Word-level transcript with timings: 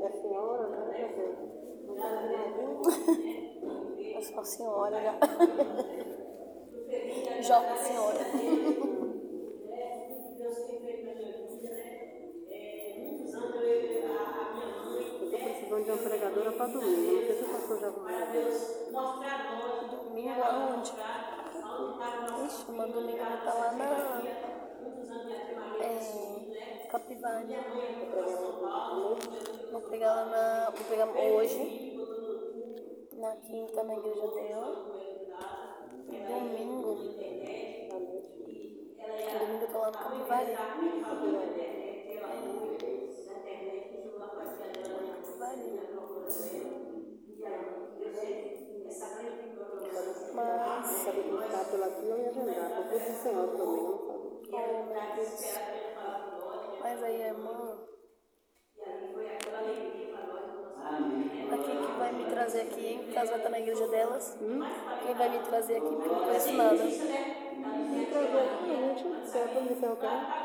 É 0.00 0.10
senhora, 0.12 0.68
né? 0.68 1.08
Tá. 1.96 2.08
Eu 4.14 4.22
sou 4.22 4.40
a 4.40 4.44
senhora 4.44 5.00
já. 5.02 5.14
Joga 7.42 7.72
a 7.72 7.76
senhora. 7.76 8.18
Eu 15.20 15.30
tô 15.30 15.36
precisando 15.38 15.84
de 15.84 15.90
uma 15.90 15.98
pregadora 15.98 16.52
para 16.52 16.66
domingo. 16.66 17.12
Não 17.12 17.22
sei 17.22 17.34
se 17.36 17.44
o 17.44 17.48
pastor 17.48 17.80
já 17.80 17.86
arrumou. 17.86 18.08
Domingo 20.04 20.42
aonde? 20.42 20.92
Ixi, 22.46 22.70
uma 22.70 22.86
domingo 22.86 23.18
vai 23.18 23.34
estar 23.38 23.54
lá 23.54 23.72
na. 23.72 23.84
É, 25.80 26.37
Capivane. 26.90 27.54
Vou 29.70 29.80
pegar 29.82 30.14
lá 30.14 30.24
na. 30.24 30.70
Vou 30.70 30.84
pegar 30.88 31.06
hoje. 31.06 31.98
Na 33.12 33.36
quinta 33.36 33.82
na 33.82 33.94
igreja 33.94 34.28
dela. 34.28 34.86
E 36.08 36.18
domingo. 36.18 36.94
Domingo 39.38 39.64
eu 39.64 39.68
tô 39.70 39.78
lá 39.78 39.86
no 39.86 39.98
Capivare. 39.98 40.56
Mas. 50.34 50.86
Sabe 50.86 51.20
está 51.20 51.64
pela 51.64 51.86
eu 51.86 52.18
ia 52.18 52.28
agendar. 52.30 52.70
Eu 52.70 52.84
vou 52.88 52.98
de 52.98 53.10
senhora 53.10 53.48
também, 53.48 53.82
não 53.82 55.36
sabia. 55.36 55.87
Deus. 56.98 57.00
Mas 57.00 57.02
aí, 57.04 57.22
irmã. 57.22 57.78
Aqui 61.52 61.70
que 61.70 61.98
vai 61.98 62.12
me 62.12 62.24
trazer 62.24 62.60
aqui, 62.62 62.86
hein? 62.86 63.10
Caso 63.14 63.30
vai 63.30 63.38
estar 63.38 63.50
na 63.50 63.60
igreja 63.60 63.86
delas. 63.86 64.36
Quem 65.06 65.14
vai 65.14 65.28
me 65.28 65.38
trazer 65.38 65.76
aqui, 65.76 65.88
porque 65.88 66.08
eu 66.08 66.12
não 66.12 66.24
conheço 66.24 66.52
nada. 66.54 66.74
Me 66.74 68.02
entregou. 68.02 68.40
Ah, 68.40 68.66
gente? 68.66 69.04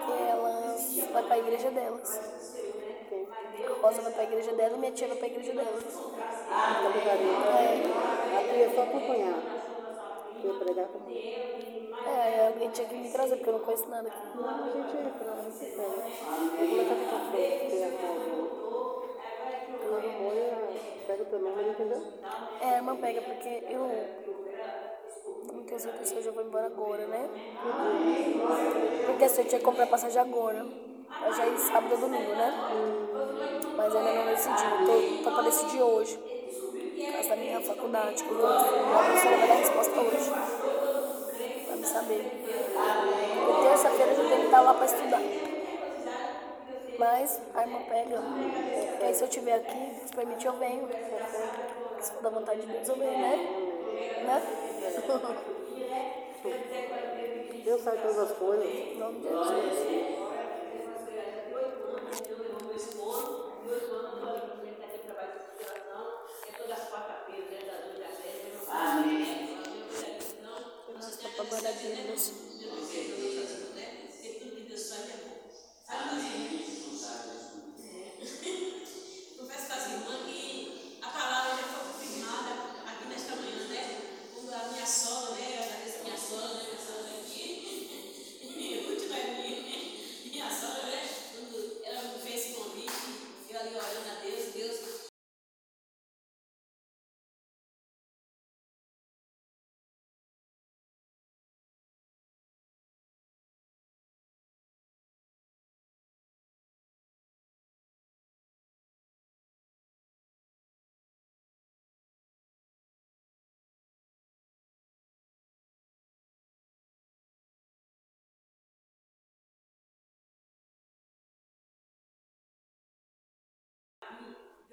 Que 0.06 0.24
elas 0.30 1.10
vai 1.12 1.24
pra 1.24 1.38
igreja 1.40 1.72
delas. 1.72 2.22
Quem? 3.10 3.28
A 3.66 3.82
Rosa 3.82 4.02
vai 4.02 4.12
pra 4.12 4.24
igreja 4.24 4.54
dela 4.54 4.76
e 4.76 4.80
minha 4.80 4.92
tia 4.92 5.08
vai 5.08 5.18
pra 5.18 5.28
igreja 5.28 5.54
delas. 5.54 5.84
Tá 5.84 6.92
ligarinho. 6.96 7.34
É, 7.34 8.40
Aqui 8.40 8.62
é 8.62 8.72
só 8.76 8.84
acompanhar. 8.84 9.40
Eu 10.44 10.60
pregar 10.60 10.88
com 10.88 11.00
é, 12.14 12.48
alguém 12.48 12.70
tinha 12.70 12.88
que 12.88 12.96
me 12.96 13.10
trazer, 13.10 13.36
porque 13.38 13.50
eu 13.50 13.54
não 13.54 13.60
conheço 13.62 13.90
nada 13.90 14.08
aqui. 14.08 14.38
Não, 14.38 14.48
a 14.48 14.68
gente 14.70 14.98
entra, 14.98 15.32
a 15.32 15.42
gente 15.44 15.60
pega. 15.60 15.84
Eu 16.60 16.76
vou 16.76 16.86
começar 16.86 17.16
a 17.16 17.20
ficar 17.20 17.20
pronto, 17.32 17.70
pegar 17.70 17.86
alguém. 17.86 18.44
Eu 19.86 19.98
arrumou 19.98 20.34
e 20.34 21.06
pega 21.08 21.24
o 21.24 21.26
teu 21.26 21.40
número, 21.40 21.70
entendeu? 21.70 22.04
É, 22.62 22.70
a 22.70 22.76
irmã 22.78 22.96
pega, 22.96 23.22
porque 23.22 23.64
eu 23.70 23.80
não 25.54 25.64
tenho 25.64 25.80
certeza 25.80 26.06
se 26.06 26.16
eu 26.16 26.24
já 26.24 26.32
vou 26.32 26.44
embora 26.44 26.68
agora, 26.68 27.08
né? 27.08 27.30
Porque 29.06 29.26
assim, 29.26 29.42
eu 29.42 29.48
tinha 29.48 29.60
que 29.60 29.66
comprar 29.66 29.88
passagem 29.88 30.22
agora. 30.22 30.66
Mas 31.22 31.38
já 31.38 31.46
é 31.46 31.58
sábado 31.58 31.94
ou 31.94 31.98
domingo, 32.00 32.32
né? 32.32 32.54
Mas 33.78 33.96
ainda 33.96 34.14
não 34.14 34.26
decidi. 34.26 34.64
Eu 34.64 34.86
tô, 34.86 35.24
tô 35.24 35.36
pra 35.36 35.44
decidir 35.44 35.82
hoje. 35.82 36.18
Por 36.18 37.14
causa 37.14 37.30
da 37.30 37.36
minha 37.36 37.62
faculdade, 37.62 38.24
que 38.24 38.32
eu 38.32 38.38
vou 38.38 38.48
a 38.48 39.04
professora 39.04 39.38
vai 39.38 39.48
dar 39.48 39.56
resposta 39.56 40.00
hoje. 40.00 40.63
Saber. 41.94 42.26
E 42.26 43.64
terça-feira 43.64 44.12
eu 44.12 44.18
já 44.18 44.24
tenho 44.24 44.40
que 44.40 44.46
estar 44.46 44.62
lá 44.62 44.74
pra 44.74 44.86
estudar. 44.86 45.22
Mas 46.98 47.42
a 47.54 47.62
irmã 47.62 47.80
pega. 47.88 48.20
Porque 48.90 49.06
aí 49.06 49.14
se 49.14 49.22
eu 49.24 49.28
estiver 49.28 49.56
aqui, 49.56 49.96
se 50.06 50.14
permitir, 50.14 50.48
eu 50.48 50.54
venho. 50.54 50.90
Se 52.00 52.12
for 52.12 52.24
da 52.24 52.30
vontade 52.32 52.62
de 52.62 52.68
Deus, 52.68 52.90
eu 52.90 52.96
venho, 52.96 53.12
né? 53.12 53.38
Né? 54.26 54.42
Deus 57.64 57.82
sabe 57.82 57.98
todas 58.02 58.20
as 58.20 58.32
coisas. 58.38 58.66
Em 58.66 58.98
nome 58.98 59.20
de 59.20 59.28
Jesus. 59.28 60.33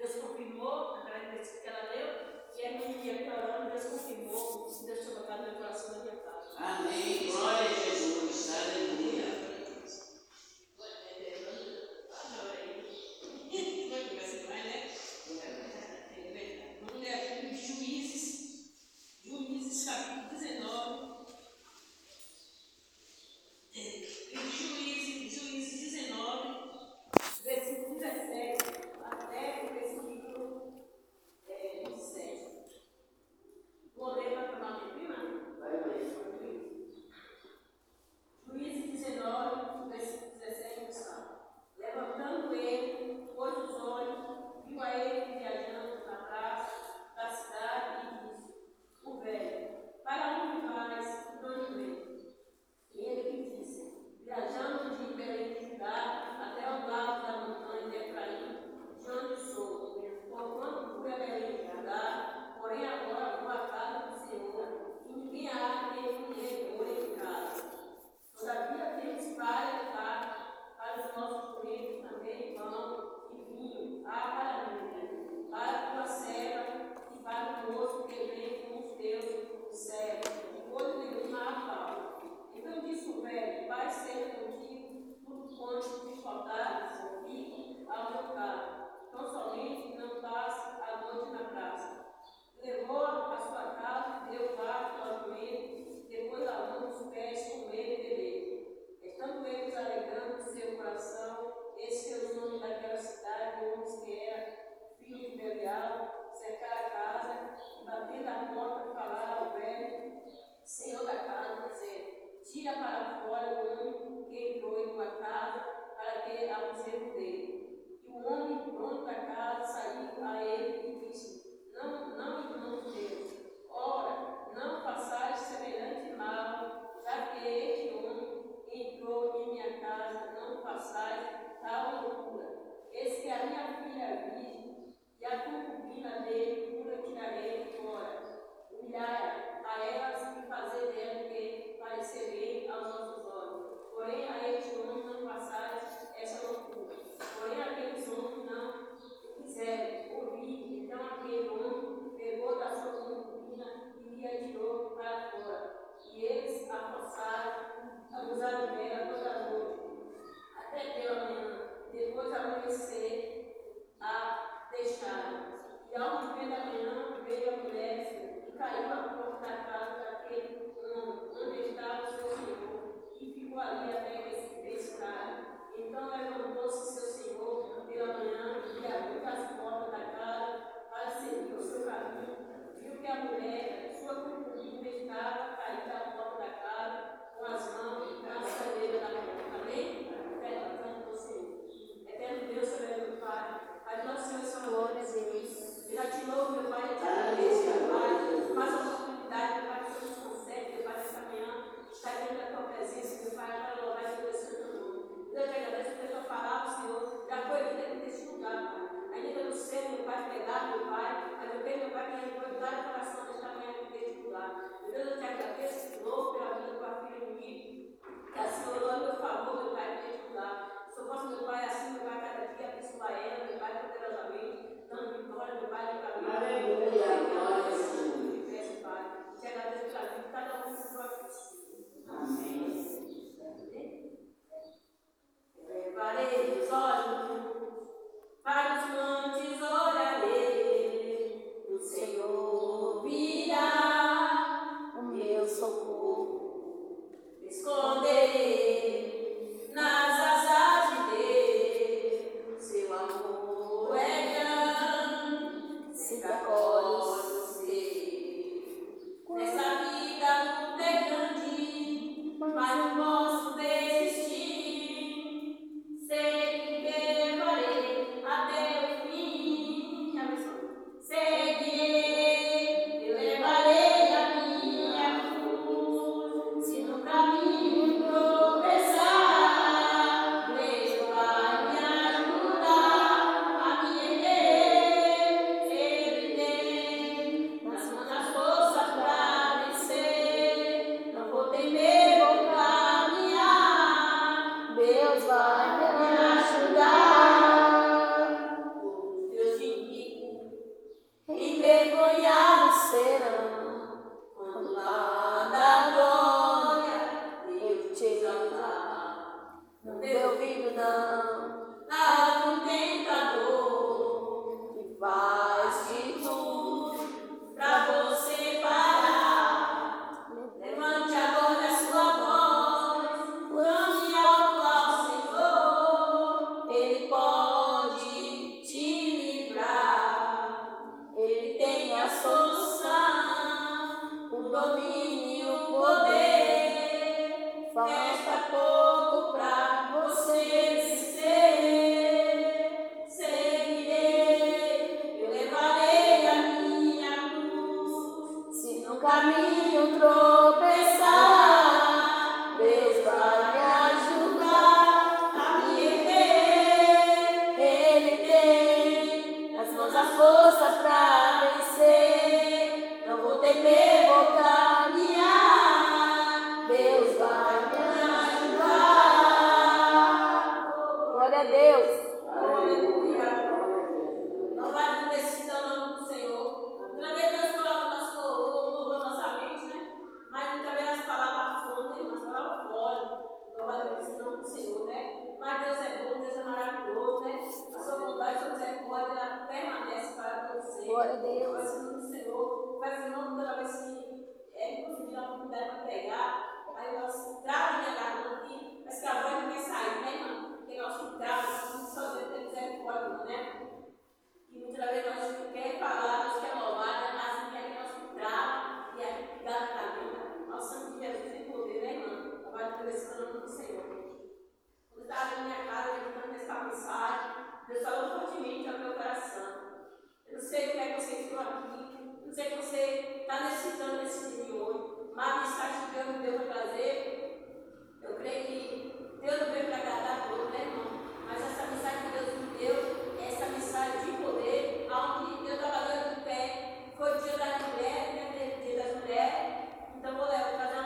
Deus 0.01 0.15
confirmou, 0.15 0.95
através 0.95 1.61
que 1.61 1.67
ela 1.67 1.91
leu, 1.93 2.07
e 2.57 2.65
a 2.65 2.71
minha 2.71 3.13
ia 3.13 3.31
orando, 3.31 3.69
Deus 3.69 3.83
confirmou, 3.83 4.67
Deus 4.83 4.99
tinha 4.99 5.15
botado 5.15 5.43
no 5.43 5.57
coração 5.57 5.93
da 5.93 5.99
minha 5.99 6.15
parte. 6.15 6.47
Amém. 6.57 7.31
Glória 7.31 7.69
a 7.69 7.73
Jesus. 7.73 8.49
Aleluia. 8.49 9.10
solução, 332.21 332.89
o 334.31 334.43
domínio, 334.43 335.53
o 335.53 335.57
poder, 335.71 337.71
falta 337.73 338.37
poder. 338.49 338.80
Glória 391.01 391.15
a 391.15 391.17
então, 391.17 391.33
Deus. 391.33 391.71
Coisa 391.71 391.93
do 391.93 392.11
Senhor, 392.11 392.79
mas 392.79 393.05
é 393.05 393.09
não 393.09 393.35
toda 393.35 393.55
vez 393.57 393.71
se 393.71 394.53
é 394.53 394.81
impossível 394.81 395.17
a 395.19 395.23
oportunidade 395.23 395.81
pregar, 395.83 396.63
aí 396.77 396.99
nós 396.99 397.41
trava 397.41 397.79
minha 397.79 397.95
garganta 397.95 398.35
aqui, 398.35 398.83
mas 398.85 399.01
que 399.01 399.07
a 399.07 399.21
voz 399.23 399.33
não 399.33 399.49
né, 400.01 400.13
irmã? 400.13 400.57
Porque 400.57 400.77
nós 400.77 401.01
que 401.71 401.91
só 401.91 402.13
Deus 402.13 402.31
tem 402.31 402.45
misericórdia, 402.45 403.25
né? 403.25 403.67
E 404.51 404.59
muitas 404.59 404.89
vezes 404.91 405.05
nós 405.15 405.51
quer 405.51 405.79
falar, 405.79 406.23
nós 406.23 406.39
quer 406.39 406.53
louvar, 406.53 407.01
né? 407.01 407.11
mas 407.15 407.55
aqui 407.57 407.73
nós 407.73 407.91
que 407.91 408.15
e 408.95 409.03
aqui 409.03 409.39
que 409.39 409.43
dá 409.43 409.59
na 409.59 409.67
caminha. 409.67 410.45
Nós 410.49 410.63
somos 410.65 410.93
de 410.93 410.99
Jesus 410.99 411.35
em 411.35 411.51
poder, 411.51 411.81
né, 411.81 411.93
irmã? 411.95 412.43
Agora 412.45 412.73
começando 412.73 413.21
no 413.21 413.33
nome 413.33 413.39
do 413.39 413.49
Senhor. 413.49 413.85
Estava 414.97 415.35
na 415.35 415.41
minha 415.45 415.65
casa, 415.65 415.89
eu 415.97 416.37
estava 416.37 416.63
mensagem, 416.65 417.31
Deus 417.67 417.83
falou 417.83 418.19
fortemente 418.19 418.69
ao 418.69 418.77
meu 418.77 418.93
coração 418.93 419.60
não 420.41 420.49
sei 420.49 420.69
como 420.69 420.81
é 420.81 420.85
que 420.87 421.01
você 421.01 421.15
entrou 421.21 421.39
aqui, 421.39 421.85
não 422.25 422.33
sei 422.33 422.45
que 422.45 422.55
você 422.55 423.17
está 423.21 423.41
necessitando 423.41 424.03
desse 424.03 424.31
tipo 424.31 424.45
dia 424.45 424.55
hoje, 424.55 425.11
mas 425.15 425.49
está 425.51 425.69
chegando 425.69 426.23
Deus 426.23 426.41
para 426.41 426.61
fazer. 426.63 426.97
Eu 428.01 428.15
creio 428.15 428.45
que 428.47 429.19
Deus 429.21 429.39
não 429.39 429.53
veio 429.53 429.65
para 429.67 429.77
agradar 429.77 430.29
todo, 430.29 430.49
né, 430.49 430.61
irmão? 430.61 430.99
Mas 431.27 431.41
essa 431.41 431.67
mensagem 431.67 432.09
que 432.09 432.17
Deus 432.17 432.39
me 432.39 432.57
deu, 432.57 433.17
essa 433.23 433.45
mensagem 433.45 434.05
de 434.05 434.23
poder, 434.23 434.87
aonde 434.89 435.47
eu 435.47 435.55
estava 435.55 435.85
dando 435.85 436.23
pé, 436.23 436.89
foi 436.97 437.17
o 437.17 437.21
dia 437.21 437.37
da 437.37 437.59
mulher, 437.59 438.13
né? 438.15 438.61
Dia 438.65 438.83
da 438.83 438.99
mulher, 438.99 439.67
Então 439.95 440.15
vou 440.15 440.25
levar 440.25 440.53
para 440.57 440.80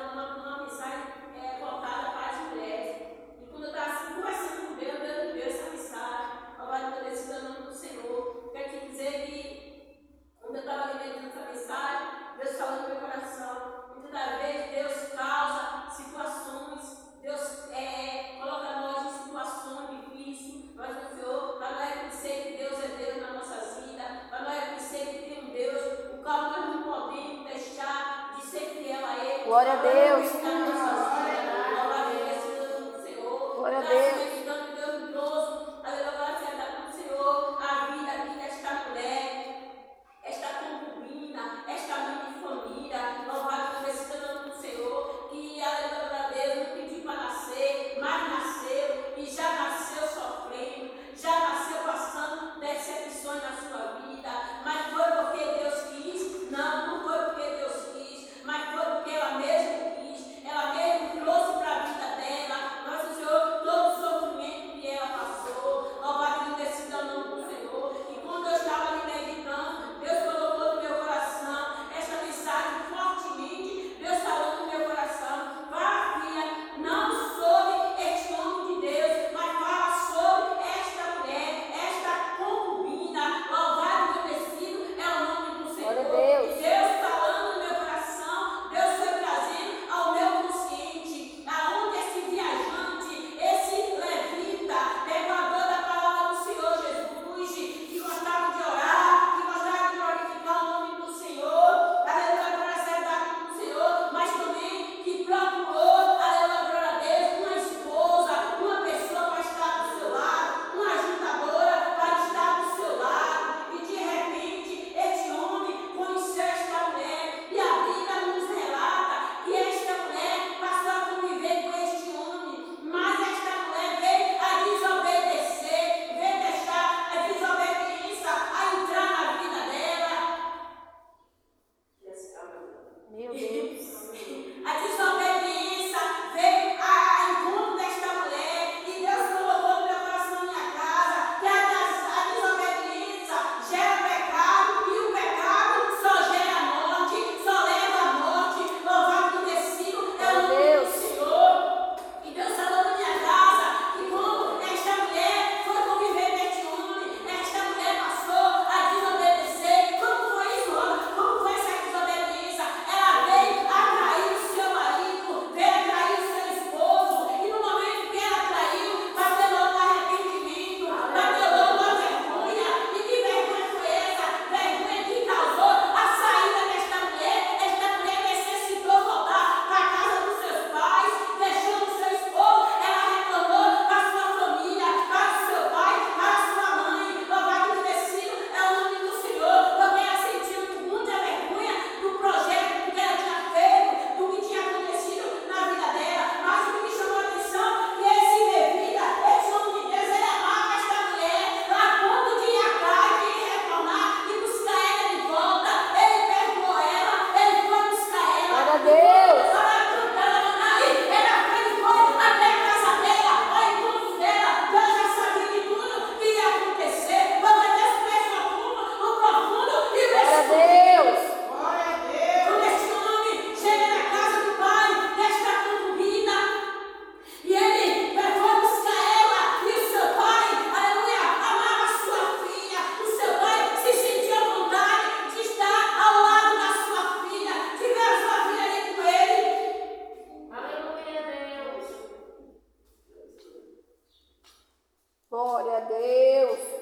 Glória 245.35 245.75
a 245.75 245.79
Deus. 245.81 246.75